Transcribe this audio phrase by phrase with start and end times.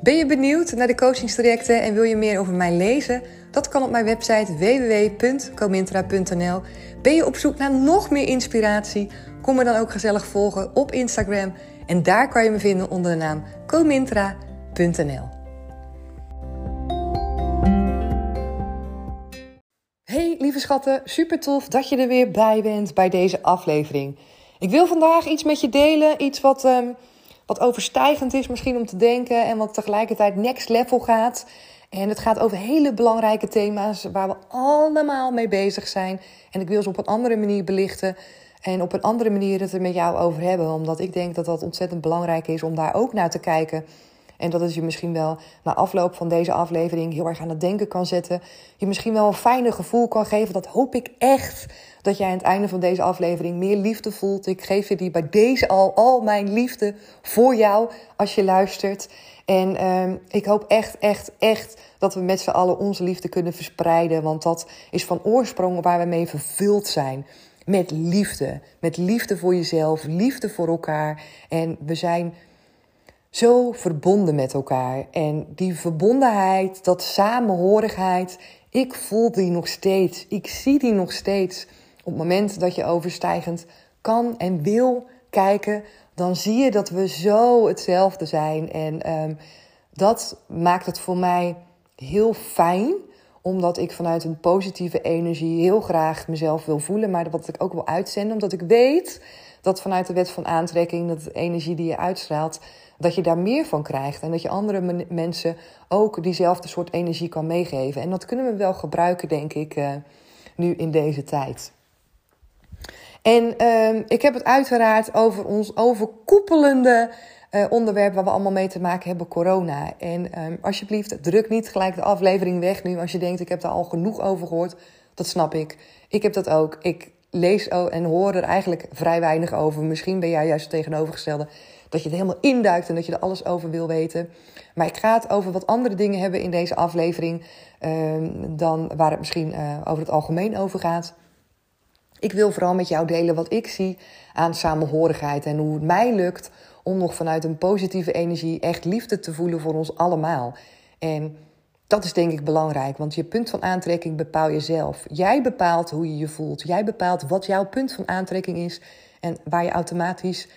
[0.00, 3.22] Ben je benieuwd naar de coachingstrajecten en wil je meer over mij lezen?
[3.50, 6.60] Dat kan op mijn website www.comintra.nl.
[7.02, 9.08] Ben je op zoek naar nog meer inspiratie?
[9.42, 11.52] Kom me dan ook gezellig volgen op Instagram.
[11.86, 15.28] En daar kan je me vinden onder de naam comintra.nl.
[20.02, 24.18] Hey lieve schatten, super tof dat je er weer bij bent bij deze aflevering.
[24.58, 26.96] Ik wil vandaag iets met je delen, iets wat, um,
[27.46, 31.46] wat overstijgend is misschien om te denken en wat tegelijkertijd next level gaat.
[31.90, 36.20] En het gaat over hele belangrijke thema's waar we allemaal mee bezig zijn.
[36.50, 38.16] En ik wil ze op een andere manier belichten
[38.62, 40.72] en op een andere manier het er met jou over hebben.
[40.72, 43.84] Omdat ik denk dat dat ontzettend belangrijk is om daar ook naar te kijken.
[44.38, 47.60] En dat het je misschien wel na afloop van deze aflevering heel erg aan het
[47.60, 48.42] denken kan zetten.
[48.76, 50.52] Je misschien wel een fijne gevoel kan geven.
[50.52, 51.66] Dat hoop ik echt.
[52.02, 54.46] Dat jij aan het einde van deze aflevering meer liefde voelt.
[54.46, 59.08] Ik geef je die bij deze al, al mijn liefde voor jou als je luistert.
[59.44, 63.52] En um, ik hoop echt, echt, echt dat we met z'n allen onze liefde kunnen
[63.52, 64.22] verspreiden.
[64.22, 67.26] Want dat is van oorsprong waar we mee vervuld zijn.
[67.64, 68.60] Met liefde.
[68.80, 71.22] Met liefde voor jezelf, liefde voor elkaar.
[71.48, 72.34] En we zijn
[73.36, 75.06] zo verbonden met elkaar.
[75.10, 78.38] En die verbondenheid, dat samenhorigheid,
[78.70, 80.26] ik voel die nog steeds.
[80.28, 81.66] Ik zie die nog steeds.
[81.98, 83.66] Op het moment dat je overstijgend
[84.00, 85.82] kan en wil kijken,
[86.14, 88.72] dan zie je dat we zo hetzelfde zijn.
[88.72, 89.38] En um,
[89.92, 91.56] dat maakt het voor mij
[91.96, 92.94] heel fijn
[93.42, 97.72] omdat ik vanuit een positieve energie heel graag mezelf wil voelen, maar wat ik ook
[97.72, 99.20] wil uitzenden, omdat ik weet
[99.66, 102.60] dat vanuit de wet van aantrekking, dat de energie die je uitstraalt,
[102.98, 105.56] dat je daar meer van krijgt en dat je andere mensen
[105.88, 108.02] ook diezelfde soort energie kan meegeven.
[108.02, 109.90] En dat kunnen we wel gebruiken, denk ik, uh,
[110.56, 111.72] nu in deze tijd.
[113.22, 117.10] En uh, ik heb het uiteraard over ons overkoepelende
[117.50, 119.92] uh, onderwerp waar we allemaal mee te maken hebben, corona.
[119.98, 123.60] En um, alsjeblieft, druk niet gelijk de aflevering weg nu als je denkt, ik heb
[123.60, 124.76] daar al genoeg over gehoord.
[125.14, 125.78] Dat snap ik.
[126.08, 126.78] Ik heb dat ook.
[126.80, 129.82] Ik lees en hoor er eigenlijk vrij weinig over.
[129.82, 131.48] Misschien ben jij juist het tegenovergestelde.
[131.88, 134.28] Dat je er helemaal induikt en dat je er alles over wil weten.
[134.74, 137.42] Maar ik ga het over wat andere dingen hebben in deze aflevering.
[137.80, 137.90] Uh,
[138.48, 141.14] dan waar het misschien uh, over het algemeen over gaat.
[142.18, 143.98] Ik wil vooral met jou delen wat ik zie
[144.32, 145.46] aan samenhorigheid.
[145.46, 146.50] En hoe het mij lukt
[146.82, 150.54] om nog vanuit een positieve energie echt liefde te voelen voor ons allemaal.
[150.98, 151.36] En
[151.86, 155.04] dat is denk ik belangrijk, want je punt van aantrekking bepaal je zelf.
[155.08, 156.62] Jij bepaalt hoe je je voelt.
[156.62, 158.80] Jij bepaalt wat jouw punt van aantrekking is
[159.20, 160.48] en waar je automatisch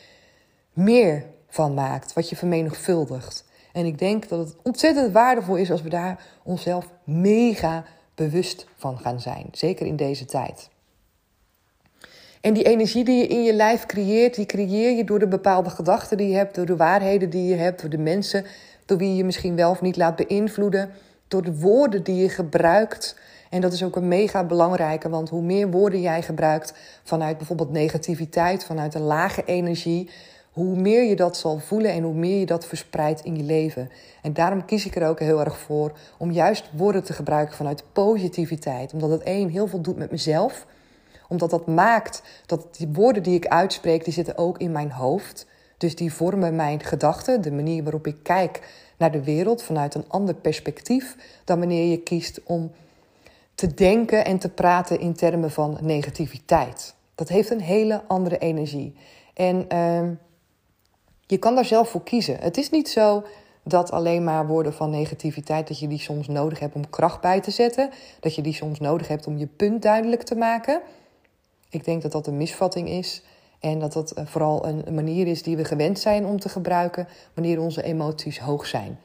[0.73, 3.47] meer van maakt, wat je vermenigvuldigt.
[3.73, 7.83] En ik denk dat het ontzettend waardevol is als we daar onszelf mega
[8.15, 10.69] bewust van gaan zijn, zeker in deze tijd.
[12.41, 15.69] En die energie die je in je lijf creëert, die creëer je door de bepaalde
[15.69, 18.45] gedachten die je hebt, door de waarheden die je hebt, door de mensen
[18.89, 20.91] door wie je je misschien wel of niet laat beïnvloeden,
[21.29, 23.15] door de woorden die je gebruikt.
[23.49, 26.73] En dat is ook een mega belangrijke, want hoe meer woorden jij gebruikt
[27.03, 30.09] vanuit bijvoorbeeld negativiteit, vanuit een lage energie,
[30.51, 33.89] hoe meer je dat zal voelen en hoe meer je dat verspreidt in je leven.
[34.21, 37.83] En daarom kies ik er ook heel erg voor om juist woorden te gebruiken vanuit
[37.93, 38.93] positiviteit.
[38.93, 40.65] Omdat het één heel veel doet met mezelf.
[41.27, 45.47] Omdat dat maakt dat die woorden die ik uitspreek, die zitten ook in mijn hoofd.
[45.77, 48.59] Dus die vormen mijn gedachten, de manier waarop ik kijk
[48.99, 52.71] naar de wereld vanuit een ander perspectief dan wanneer je kiest om
[53.55, 56.95] te denken en te praten in termen van negativiteit.
[57.15, 58.95] Dat heeft een hele andere energie.
[59.33, 60.09] En uh,
[61.25, 62.37] je kan daar zelf voor kiezen.
[62.39, 63.23] Het is niet zo
[63.63, 67.41] dat alleen maar woorden van negativiteit, dat je die soms nodig hebt om kracht bij
[67.41, 67.89] te zetten.
[68.19, 70.81] Dat je die soms nodig hebt om je punt duidelijk te maken.
[71.69, 73.21] Ik denk dat dat een misvatting is.
[73.59, 77.07] En dat dat eh, vooral een manier is die we gewend zijn om te gebruiken
[77.33, 78.99] wanneer onze emoties hoog zijn.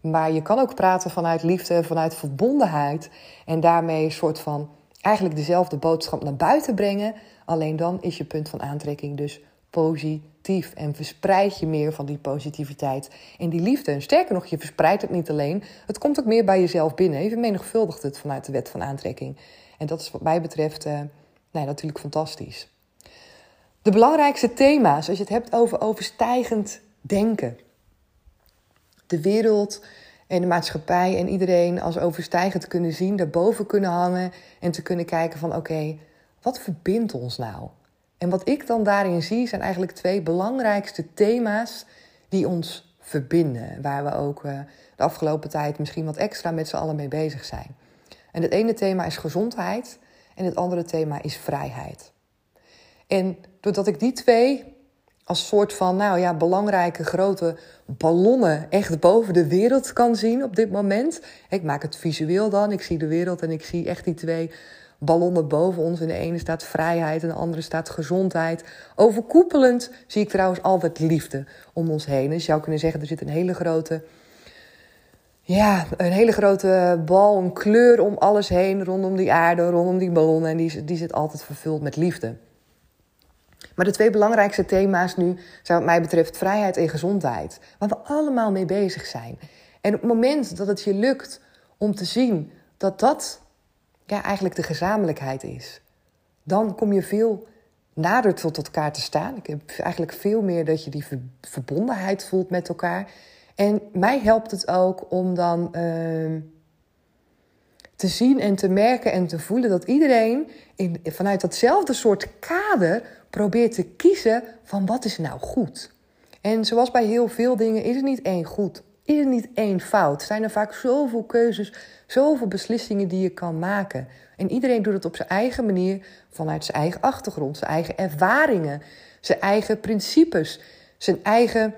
[0.00, 3.10] Maar je kan ook praten vanuit liefde, vanuit verbondenheid.
[3.46, 4.68] En daarmee een soort van
[5.00, 7.14] eigenlijk dezelfde boodschap naar buiten brengen.
[7.44, 9.40] Alleen dan is je punt van aantrekking dus
[9.70, 10.74] positief.
[10.74, 13.92] En verspreid je meer van die positiviteit en die liefde.
[13.92, 15.62] En sterker nog, je verspreidt het niet alleen.
[15.86, 17.22] Het komt ook meer bij jezelf binnen.
[17.22, 19.36] Je vermenigvuldigt het vanuit de wet van aantrekking.
[19.78, 21.00] En dat is wat mij betreft uh,
[21.50, 22.68] nou, natuurlijk fantastisch.
[23.82, 27.58] De belangrijkste thema's, als je het hebt over overstijgend denken.
[29.06, 29.84] De wereld
[30.26, 35.04] en de maatschappij en iedereen als overstijgend kunnen zien, daarboven kunnen hangen en te kunnen
[35.04, 35.96] kijken van oké,
[36.42, 37.68] wat verbindt ons nou?
[38.18, 41.84] En wat ik dan daarin zie, zijn eigenlijk twee belangrijkste thema's
[42.28, 43.82] die ons verbinden.
[43.82, 44.60] Waar we ook uh,
[44.96, 47.76] de afgelopen tijd misschien wat extra met z'n allen mee bezig zijn.
[48.32, 49.98] En het ene thema is gezondheid
[50.34, 52.12] en het andere thema is vrijheid.
[53.08, 54.76] En doordat ik die twee
[55.24, 57.56] als soort van, nou ja, belangrijke grote
[57.86, 61.20] ballonnen echt boven de wereld kan zien op dit moment.
[61.48, 64.50] Ik maak het visueel dan, ik zie de wereld en ik zie echt die twee
[64.98, 66.00] ballonnen boven ons.
[66.00, 68.64] En de ene staat vrijheid en de andere staat gezondheid.
[68.96, 72.30] Overkoepelend zie ik trouwens altijd liefde om ons heen.
[72.30, 74.02] Dus je zou kunnen zeggen, er zit een hele grote...
[75.42, 80.10] Ja, een hele grote bal, een kleur om alles heen, rondom die aarde, rondom die
[80.10, 80.50] ballonnen.
[80.50, 82.34] En die, die zit altijd vervuld met liefde.
[83.78, 87.60] Maar de twee belangrijkste thema's nu zijn wat mij betreft vrijheid en gezondheid.
[87.78, 89.38] Waar we allemaal mee bezig zijn.
[89.80, 91.40] En op het moment dat het je lukt
[91.76, 93.40] om te zien dat dat
[94.06, 95.80] ja, eigenlijk de gezamenlijkheid is,
[96.42, 97.46] dan kom je veel
[97.94, 99.36] nader tot elkaar te staan.
[99.36, 101.06] Ik heb eigenlijk veel meer dat je die
[101.40, 103.10] verbondenheid voelt met elkaar.
[103.54, 106.42] En mij helpt het ook om dan uh,
[107.98, 113.02] te zien en te merken en te voelen dat iedereen in, vanuit datzelfde soort kader
[113.30, 115.90] probeert te kiezen van wat is nou goed.
[116.40, 119.80] En zoals bij heel veel dingen is er niet één goed, is er niet één
[119.80, 120.22] fout.
[120.22, 121.72] Zijn er vaak zoveel keuzes,
[122.06, 124.08] zoveel beslissingen die je kan maken.
[124.36, 128.82] En iedereen doet het op zijn eigen manier, vanuit zijn eigen achtergrond, zijn eigen ervaringen,
[129.20, 130.60] zijn eigen principes,
[130.98, 131.74] zijn eigen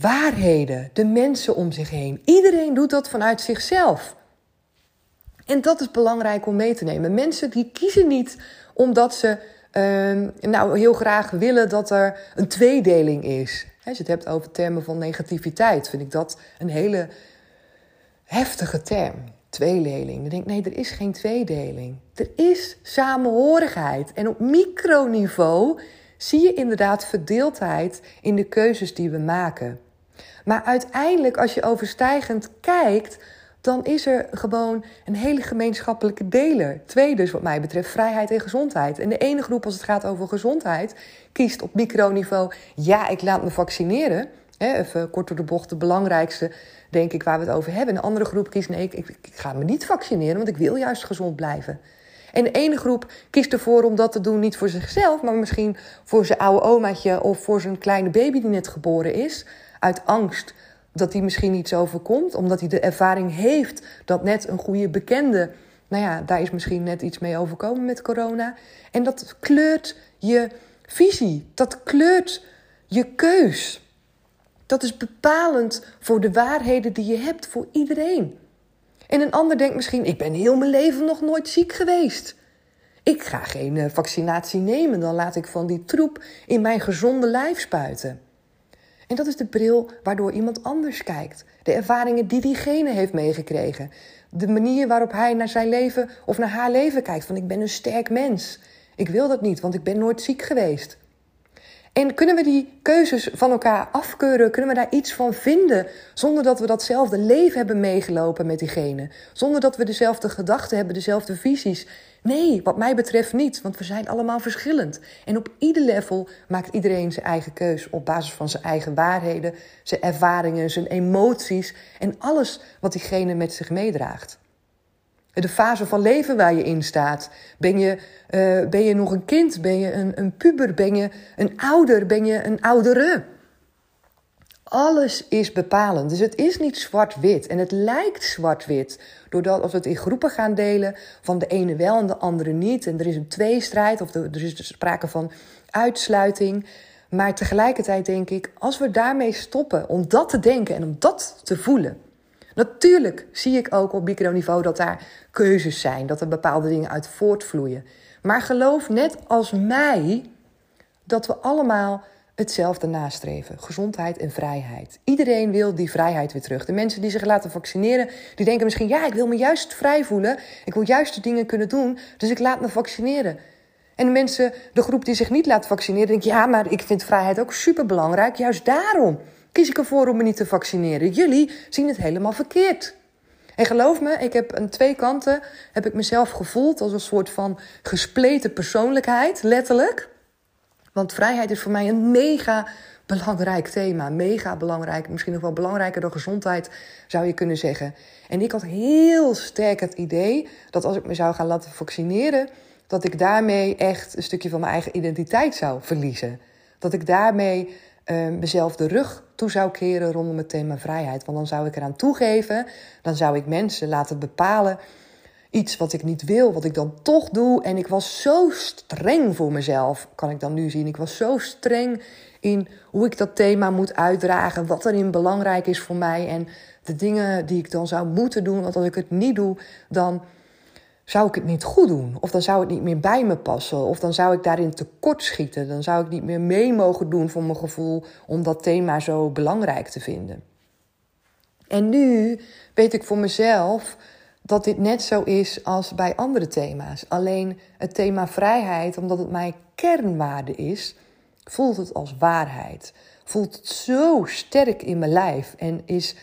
[0.00, 2.22] waarheden, de mensen om zich heen.
[2.24, 4.16] Iedereen doet dat vanuit zichzelf.
[5.48, 7.14] En dat is belangrijk om mee te nemen.
[7.14, 8.36] Mensen die kiezen niet
[8.74, 9.38] omdat ze
[9.72, 13.66] uh, nou heel graag willen dat er een tweedeling is.
[13.84, 17.08] Als je het hebt over termen van negativiteit, vind ik dat een hele
[18.24, 19.14] heftige term.
[19.48, 20.20] Tweedeling.
[20.20, 21.96] Dan denk ik, nee, er is geen tweedeling.
[22.14, 24.12] Er is samenhorigheid.
[24.12, 25.80] En op microniveau
[26.16, 29.80] zie je inderdaad verdeeldheid in de keuzes die we maken.
[30.44, 33.18] Maar uiteindelijk, als je overstijgend kijkt,
[33.60, 36.80] dan is er gewoon een hele gemeenschappelijke deler.
[36.86, 38.98] Twee dus wat mij betreft, vrijheid en gezondheid.
[38.98, 40.94] En de ene groep als het gaat over gezondheid
[41.32, 42.52] kiest op microniveau...
[42.74, 44.28] ja, ik laat me vaccineren.
[44.58, 46.50] even kort door de bocht, de belangrijkste,
[46.90, 47.88] denk ik, waar we het over hebben.
[47.88, 50.36] En de andere groep kiest, nee, ik, ik, ik ga me niet vaccineren...
[50.36, 51.80] want ik wil juist gezond blijven.
[52.32, 55.22] En de ene groep kiest ervoor om dat te doen, niet voor zichzelf...
[55.22, 59.46] maar misschien voor zijn oude omaatje of voor zijn kleine baby die net geboren is...
[59.80, 60.54] uit angst
[60.98, 65.50] dat hij misschien iets overkomt, omdat hij de ervaring heeft dat net een goede bekende,
[65.88, 68.54] nou ja, daar is misschien net iets mee overkomen met corona.
[68.90, 70.48] En dat kleurt je
[70.86, 72.44] visie, dat kleurt
[72.86, 73.82] je keus.
[74.66, 78.38] Dat is bepalend voor de waarheden die je hebt voor iedereen.
[79.06, 82.36] En een ander denkt misschien: ik ben heel mijn leven nog nooit ziek geweest.
[83.02, 87.26] Ik ga geen eh, vaccinatie nemen, dan laat ik van die troep in mijn gezonde
[87.26, 88.20] lijf spuiten.
[89.08, 91.44] En dat is de bril waardoor iemand anders kijkt.
[91.62, 93.90] De ervaringen die diegene heeft meegekregen.
[94.30, 97.24] De manier waarop hij naar zijn leven of naar haar leven kijkt.
[97.24, 98.60] Van ik ben een sterk mens.
[98.96, 100.96] Ik wil dat niet, want ik ben nooit ziek geweest.
[101.98, 104.50] En kunnen we die keuzes van elkaar afkeuren?
[104.50, 109.10] Kunnen we daar iets van vinden zonder dat we datzelfde leven hebben meegelopen met diegene?
[109.32, 111.86] Zonder dat we dezelfde gedachten hebben, dezelfde visies?
[112.22, 115.00] Nee, wat mij betreft niet, want we zijn allemaal verschillend.
[115.24, 119.54] En op ieder level maakt iedereen zijn eigen keus op basis van zijn eigen waarheden,
[119.82, 124.38] zijn ervaringen, zijn emoties en alles wat diegene met zich meedraagt.
[125.32, 127.30] De fase van leven waar je in staat.
[127.58, 127.98] Ben je,
[128.30, 129.60] uh, ben je nog een kind?
[129.60, 130.74] Ben je een, een puber?
[130.74, 132.06] Ben je een ouder?
[132.06, 133.24] Ben je een oudere?
[134.62, 136.10] Alles is bepalend.
[136.10, 137.46] Dus het is niet zwart-wit.
[137.46, 139.00] En het lijkt zwart-wit.
[139.28, 142.52] Doordat als we het in groepen gaan delen, van de ene wel en de andere
[142.52, 142.86] niet.
[142.86, 145.30] En er is een tweestrijd of er is sprake van
[145.70, 146.66] uitsluiting.
[147.10, 151.40] Maar tegelijkertijd denk ik, als we daarmee stoppen om dat te denken en om dat
[151.42, 152.00] te voelen.
[152.58, 157.08] Natuurlijk zie ik ook op microniveau dat daar keuzes zijn, dat er bepaalde dingen uit
[157.08, 157.84] voortvloeien.
[158.22, 160.24] Maar geloof net als mij
[161.04, 162.02] dat we allemaal
[162.34, 164.98] hetzelfde nastreven: gezondheid en vrijheid.
[165.04, 166.64] Iedereen wil die vrijheid weer terug.
[166.64, 170.04] De mensen die zich laten vaccineren, die denken misschien: ja, ik wil me juist vrij
[170.04, 170.38] voelen.
[170.64, 173.38] Ik wil juist de dingen kunnen doen, dus ik laat me vaccineren.
[173.94, 177.04] En de mensen, de groep die zich niet laat vaccineren, denkt: ja, maar ik vind
[177.04, 178.36] vrijheid ook superbelangrijk.
[178.36, 179.18] Juist daarom
[179.58, 181.10] kies ik ervoor om me niet te vaccineren.
[181.10, 182.94] Jullie zien het helemaal verkeerd.
[183.54, 185.40] En geloof me, ik heb aan twee kanten
[185.72, 190.08] heb ik mezelf gevoeld als een soort van gespleten persoonlijkheid, letterlijk.
[190.92, 192.66] Want vrijheid is voor mij een mega
[193.06, 194.08] belangrijk thema.
[194.08, 195.08] Mega belangrijk.
[195.08, 196.70] Misschien nog wel belangrijker dan gezondheid,
[197.06, 197.94] zou je kunnen zeggen.
[198.28, 202.48] En ik had heel sterk het idee dat als ik me zou gaan laten vaccineren,
[202.86, 206.40] dat ik daarmee echt een stukje van mijn eigen identiteit zou verliezen.
[206.78, 207.76] Dat ik daarmee
[208.10, 211.24] uh, mezelf de rug toe zou keren rondom het thema vrijheid.
[211.24, 212.66] Want dan zou ik eraan toegeven,
[213.02, 214.78] dan zou ik mensen laten bepalen
[215.50, 217.62] iets wat ik niet wil, wat ik dan toch doe.
[217.62, 220.86] En ik was zo streng voor mezelf, kan ik dan nu zien.
[220.86, 222.02] Ik was zo streng
[222.40, 226.48] in hoe ik dat thema moet uitdragen, wat erin belangrijk is voor mij en
[226.84, 228.62] de dingen die ik dan zou moeten doen.
[228.62, 229.56] Want als ik het niet doe,
[229.88, 230.22] dan
[231.08, 232.16] zou ik het niet goed doen.
[232.20, 233.78] Of dan zou het niet meer bij me passen.
[233.78, 235.68] Of dan zou ik daarin tekort schieten.
[235.68, 239.30] Dan zou ik niet meer mee mogen doen voor mijn gevoel om dat thema zo
[239.30, 240.42] belangrijk te vinden.
[241.68, 242.40] En nu
[242.74, 243.96] weet ik voor mezelf
[244.42, 247.04] dat dit net zo is als bij andere thema's.
[247.08, 250.94] Alleen het thema vrijheid, omdat het mijn kernwaarde is,
[251.44, 252.92] voelt het als waarheid.
[253.24, 256.14] Voelt het zo sterk in mijn lijf en is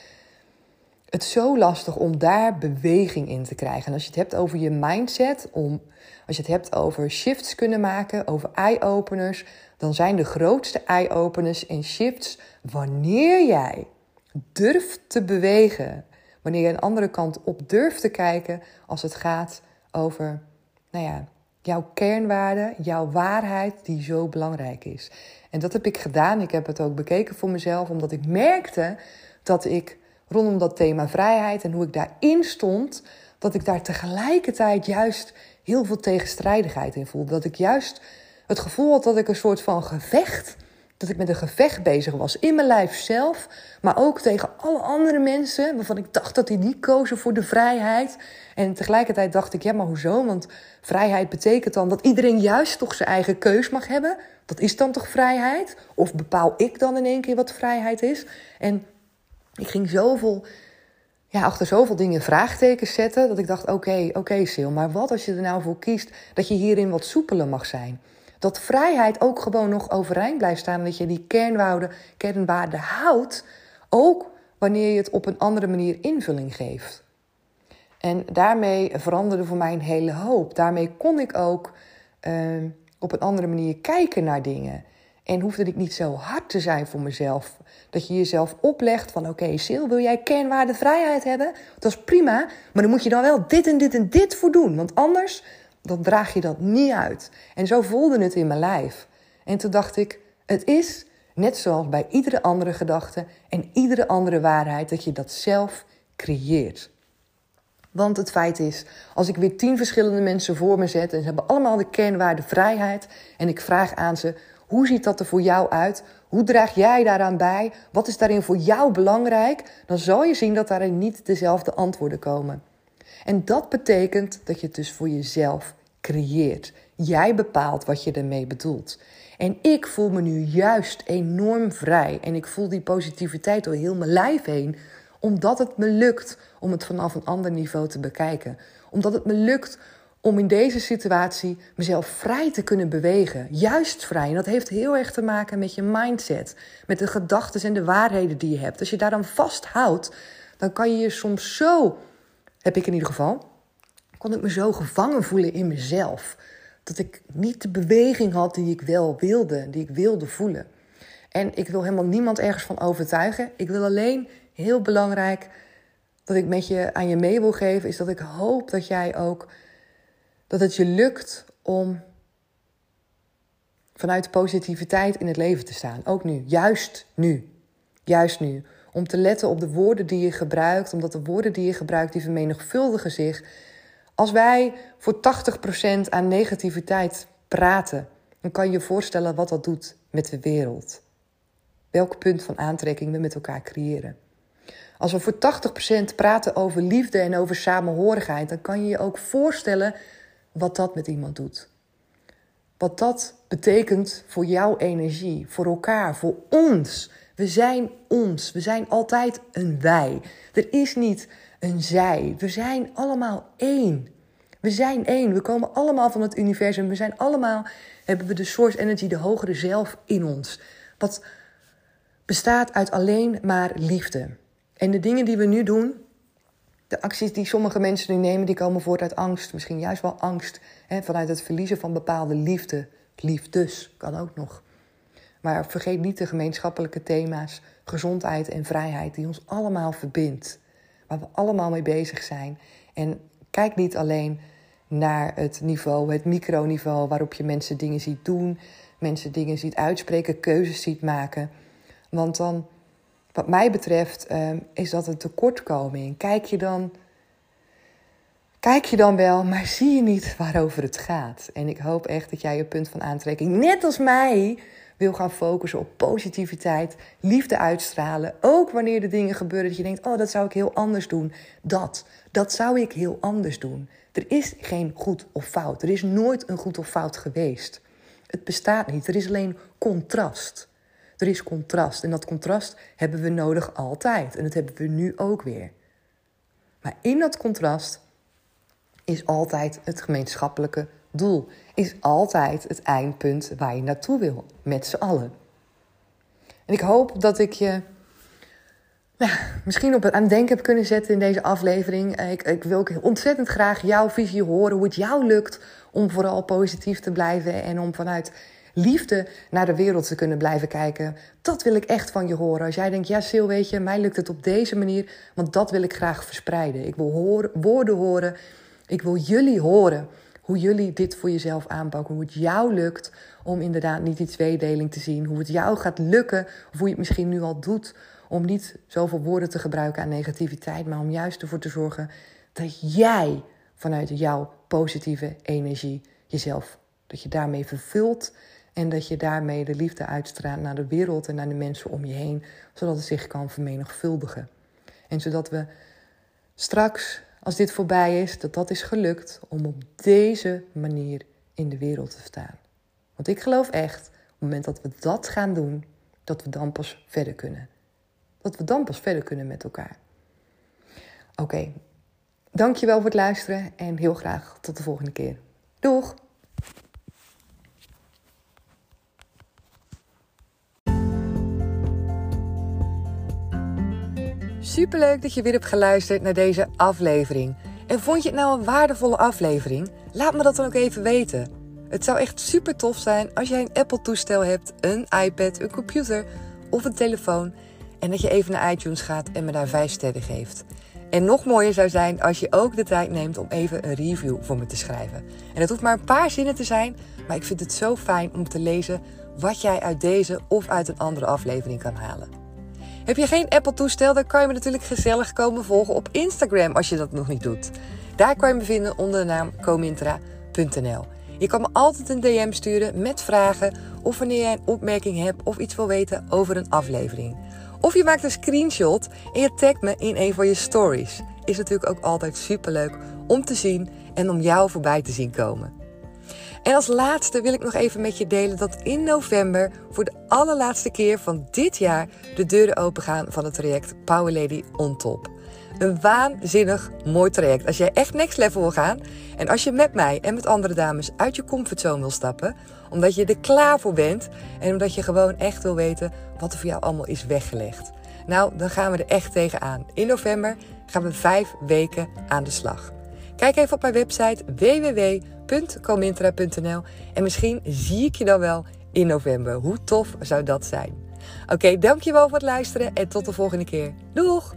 [1.09, 3.85] het zo lastig om daar beweging in te krijgen.
[3.85, 5.81] En als je het hebt over je mindset, om,
[6.27, 9.45] als je het hebt over shifts kunnen maken, over eye-openers,
[9.77, 13.87] dan zijn de grootste eye-openers en shifts wanneer jij
[14.51, 16.05] durft te bewegen,
[16.41, 20.41] wanneer je een andere kant op durft te kijken als het gaat over,
[20.91, 21.27] nou ja,
[21.61, 25.11] jouw kernwaarde, jouw waarheid die zo belangrijk is.
[25.49, 26.41] En dat heb ik gedaan.
[26.41, 28.97] Ik heb het ook bekeken voor mezelf, omdat ik merkte
[29.43, 33.03] dat ik rondom dat thema vrijheid en hoe ik daarin stond,
[33.39, 37.31] dat ik daar tegelijkertijd juist heel veel tegenstrijdigheid in voelde.
[37.31, 38.01] Dat ik juist
[38.47, 40.55] het gevoel had dat ik een soort van gevecht,
[40.97, 43.47] dat ik met een gevecht bezig was in mijn lijf zelf,
[43.81, 47.43] maar ook tegen alle andere mensen waarvan ik dacht dat die niet kozen voor de
[47.43, 48.17] vrijheid.
[48.55, 50.25] En tegelijkertijd dacht ik, ja, maar hoezo?
[50.25, 50.47] Want
[50.81, 54.17] vrijheid betekent dan dat iedereen juist toch zijn eigen keus mag hebben.
[54.45, 55.77] Dat is dan toch vrijheid?
[55.95, 58.25] Of bepaal ik dan in één keer wat vrijheid is?
[58.59, 58.85] En
[59.55, 60.45] ik ging zoveel,
[61.27, 63.27] ja, achter zoveel dingen vraagtekens zetten.
[63.27, 66.47] Dat ik dacht: oké, oké, Sil, maar wat als je er nou voor kiest dat
[66.47, 68.01] je hierin wat soepeler mag zijn?
[68.39, 70.83] Dat vrijheid ook gewoon nog overeind blijft staan.
[70.83, 73.45] Dat je die kernwaarden, kernwaarden houdt.
[73.89, 77.03] Ook wanneer je het op een andere manier invulling geeft.
[77.99, 80.55] En daarmee veranderde voor mij een hele hoop.
[80.55, 81.71] Daarmee kon ik ook
[82.27, 82.63] uh,
[82.99, 84.83] op een andere manier kijken naar dingen.
[85.25, 87.57] En hoefde ik niet zo hard te zijn voor mezelf.
[87.89, 91.53] Dat je jezelf oplegt van oké, okay, Sil, wil jij kernwaarde vrijheid hebben?
[91.79, 94.51] Dat is prima, maar dan moet je dan wel dit en dit en dit voor
[94.51, 94.75] doen.
[94.75, 95.43] Want anders
[95.81, 97.31] dan draag je dat niet uit.
[97.55, 99.07] En zo voelde het in mijn lijf.
[99.43, 104.39] En toen dacht ik, het is net zoals bij iedere andere gedachte en iedere andere
[104.39, 106.89] waarheid dat je dat zelf creëert.
[107.91, 111.25] Want het feit is, als ik weer tien verschillende mensen voor me zet en ze
[111.25, 114.35] hebben allemaal de kernwaarde vrijheid en ik vraag aan ze
[114.67, 116.03] hoe ziet dat er voor jou uit?
[116.27, 117.71] Hoe draag jij daaraan bij?
[117.91, 119.83] Wat is daarin voor jou belangrijk?
[119.85, 122.63] Dan zal je zien dat daarin niet dezelfde antwoorden komen.
[123.25, 126.73] En dat betekent dat je het dus voor jezelf creëert.
[126.95, 128.99] Jij bepaalt wat je ermee bedoelt.
[129.37, 132.19] En ik voel me nu juist enorm vrij.
[132.21, 134.75] En ik voel die positiviteit door heel mijn lijf heen.
[135.19, 138.57] Omdat het me lukt om het vanaf een ander niveau te bekijken.
[138.89, 139.77] Omdat het me lukt
[140.25, 143.47] om in deze situatie mezelf vrij te kunnen bewegen.
[143.51, 144.27] Juist vrij.
[144.27, 146.55] En dat heeft heel erg te maken met je mindset.
[146.87, 148.79] Met de gedachten en de waarheden die je hebt.
[148.79, 150.11] Als je daar dan vasthoudt,
[150.57, 151.97] dan kan je je soms zo,
[152.61, 153.47] heb ik in ieder geval,
[154.17, 156.37] kon ik me zo gevangen voelen in mezelf.
[156.83, 160.67] Dat ik niet de beweging had die ik wel wilde, die ik wilde voelen.
[161.29, 163.51] En ik wil helemaal niemand ergens van overtuigen.
[163.55, 165.49] Ik wil alleen, heel belangrijk,
[166.23, 169.17] dat ik met je aan je mee wil geven, is dat ik hoop dat jij
[169.17, 169.47] ook
[170.59, 172.01] dat het je lukt om
[173.93, 176.01] vanuit positiviteit in het leven te staan.
[176.05, 177.49] Ook nu, juist nu.
[178.03, 178.63] Juist nu.
[178.91, 182.13] Om te letten op de woorden die je gebruikt, omdat de woorden die je gebruikt,
[182.13, 183.43] die vermenigvuldigen zich.
[184.15, 185.19] Als wij voor
[186.07, 188.07] 80% aan negativiteit praten,
[188.41, 191.01] dan kan je je voorstellen wat dat doet met de wereld.
[191.91, 194.17] Welk punt van aantrekking we met elkaar creëren.
[194.97, 195.37] Als we voor
[196.11, 199.95] 80% praten over liefde en over samenhorigheid, dan kan je je ook voorstellen
[200.57, 201.69] wat dat met iemand doet.
[202.77, 207.11] wat dat betekent voor jouw energie, voor elkaar, voor ons.
[207.35, 208.51] We zijn ons.
[208.51, 210.21] We zijn altijd een wij.
[210.53, 211.27] Er is niet
[211.59, 212.35] een zij.
[212.37, 214.07] We zijn allemaal één.
[214.59, 215.33] We zijn één.
[215.33, 216.87] We komen allemaal van het universum.
[216.87, 217.65] We zijn allemaal,
[218.05, 220.59] hebben we de source energy, de hogere zelf in ons.
[220.97, 221.23] Wat
[222.25, 224.29] bestaat uit alleen maar liefde.
[224.77, 226.04] En de dingen die we nu doen,
[226.87, 229.53] de acties die sommige mensen nu nemen, die komen voort uit angst.
[229.53, 230.59] Misschien juist wel angst.
[230.87, 232.87] Hè, vanuit het verliezen van bepaalde liefde.
[233.15, 234.63] Liefdes kan ook nog.
[235.41, 240.59] Maar vergeet niet de gemeenschappelijke thema's, gezondheid en vrijheid, die ons allemaal verbindt.
[241.07, 242.59] Waar we allemaal mee bezig zijn.
[242.93, 244.39] En kijk niet alleen
[244.87, 248.59] naar het niveau, het microniveau, waarop je mensen dingen ziet doen,
[248.99, 251.49] mensen dingen ziet uitspreken, keuzes ziet maken.
[252.09, 252.67] Want dan,
[253.35, 256.17] wat mij betreft, ehm, is dat een tekortkoming.
[256.17, 256.91] Kijk je dan.
[258.59, 261.49] Kijk je dan wel, maar zie je niet waarover het gaat.
[261.53, 264.57] En ik hoop echt dat jij je punt van aantrekking, net als mij,
[264.97, 268.33] wil gaan focussen op positiviteit, liefde uitstralen.
[268.41, 271.31] Ook wanneer de dingen gebeuren dat je denkt: oh, dat zou ik heel anders doen.
[271.61, 273.89] Dat, dat zou ik heel anders doen.
[274.11, 275.83] Er is geen goed of fout.
[275.83, 277.81] Er is nooit een goed of fout geweest.
[278.27, 279.07] Het bestaat niet.
[279.07, 280.67] Er is alleen contrast.
[281.17, 282.03] Er is contrast.
[282.03, 284.35] En dat contrast hebben we nodig altijd.
[284.35, 285.71] En dat hebben we nu ook weer.
[286.81, 287.99] Maar in dat contrast
[289.03, 291.47] is altijd het gemeenschappelijke doel.
[291.73, 294.45] Is altijd het eindpunt waar je naartoe wil.
[294.63, 295.31] Met z'n allen.
[296.65, 297.81] En ik hoop dat ik je
[299.17, 299.31] nou,
[299.65, 302.21] misschien op het aan denken heb kunnen zetten in deze aflevering.
[302.21, 304.75] Ik, ik wil ook ontzettend graag jouw visie horen.
[304.75, 305.59] Hoe het jou lukt
[305.91, 307.63] om vooral positief te blijven.
[307.63, 308.31] En om vanuit
[308.75, 311.15] liefde naar de wereld te kunnen blijven kijken.
[311.41, 312.65] Dat wil ik echt van je horen.
[312.65, 315.11] Als jij denkt, ja Sil, weet je, mij lukt het op deze manier.
[315.33, 316.87] Want dat wil ik graag verspreiden.
[316.87, 318.35] Ik wil horen, woorden horen.
[318.87, 320.07] Ik wil jullie horen
[320.41, 322.15] hoe jullie dit voor jezelf aanpakken.
[322.15, 323.11] Hoe het jou lukt
[323.43, 325.25] om inderdaad niet die tweedeling te zien.
[325.25, 327.95] Hoe het jou gaat lukken, of hoe je het misschien nu al doet,
[328.29, 332.09] om niet zoveel woorden te gebruiken aan negativiteit, maar om juist ervoor te zorgen
[332.53, 333.43] dat jij
[333.75, 338.31] vanuit jouw positieve energie jezelf, dat je daarmee vervult
[338.75, 342.05] en dat je daarmee de liefde uitstraalt naar de wereld en naar de mensen om
[342.05, 344.49] je heen, zodat het zich kan vermenigvuldigen.
[345.07, 345.65] En zodat we
[346.55, 351.21] straks, als dit voorbij is, dat dat is gelukt om op deze manier
[351.53, 352.57] in de wereld te staan.
[353.15, 355.85] Want ik geloof echt, op het moment dat we dat gaan doen,
[356.23, 357.69] dat we dan pas verder kunnen.
[358.41, 359.97] Dat we dan pas verder kunnen met elkaar.
[361.35, 361.71] Oké,
[362.51, 365.39] dankjewel voor het luisteren en heel graag tot de volgende keer.
[365.79, 366.15] Doeg!
[374.65, 377.55] Superleuk dat je weer hebt geluisterd naar deze aflevering.
[377.87, 379.91] En vond je het nou een waardevolle aflevering?
[380.11, 381.47] Laat me dat dan ook even weten.
[381.89, 386.25] Het zou echt super tof zijn als jij een Apple-toestel hebt, een iPad, een computer
[386.69, 387.53] of een telefoon.
[387.99, 390.63] En dat je even naar iTunes gaat en me daar 5 sterren geeft.
[391.09, 394.37] En nog mooier zou zijn als je ook de tijd neemt om even een review
[394.41, 395.23] voor me te schrijven.
[395.53, 396.95] En het hoeft maar een paar zinnen te zijn,
[397.27, 399.01] maar ik vind het zo fijn om te lezen
[399.39, 402.44] wat jij uit deze of uit een andere aflevering kan halen.
[403.05, 406.89] Heb je geen Apple-toestel, dan kan je me natuurlijk gezellig komen volgen op Instagram als
[406.89, 407.71] je dat nog niet doet.
[408.15, 411.05] Daar kan je me vinden onder de naam comintra.nl.
[411.37, 415.43] Je kan me altijd een DM sturen met vragen of wanneer jij een opmerking hebt
[415.43, 417.37] of iets wil weten over een aflevering.
[417.81, 421.21] Of je maakt een screenshot en je tagt me in een van je stories.
[421.43, 425.74] Is natuurlijk ook altijd superleuk om te zien en om jou voorbij te zien komen.
[426.65, 430.13] En als laatste wil ik nog even met je delen dat in november voor de
[430.27, 435.29] allerlaatste keer van dit jaar de deuren opengaan van het traject Power Lady on Top.
[435.77, 437.65] Een waanzinnig mooi traject.
[437.65, 438.99] Als jij echt next level wil gaan
[439.37, 442.55] en als je met mij en met andere dames uit je comfortzone wil stappen,
[442.89, 446.59] omdat je er klaar voor bent en omdat je gewoon echt wil weten wat er
[446.59, 447.91] voor jou allemaal is weggelegd.
[448.27, 449.85] Nou, dan gaan we er echt tegenaan.
[449.93, 452.94] In november gaan we vijf weken aan de slag.
[453.35, 456.81] Kijk even op mijn website www.comintra.nl
[457.13, 459.53] en misschien zie ik je dan wel in november.
[459.53, 461.03] Hoe tof zou dat zijn?
[461.47, 463.93] Oké, dankjewel voor het luisteren en tot de volgende keer.
[464.13, 464.53] Doeg!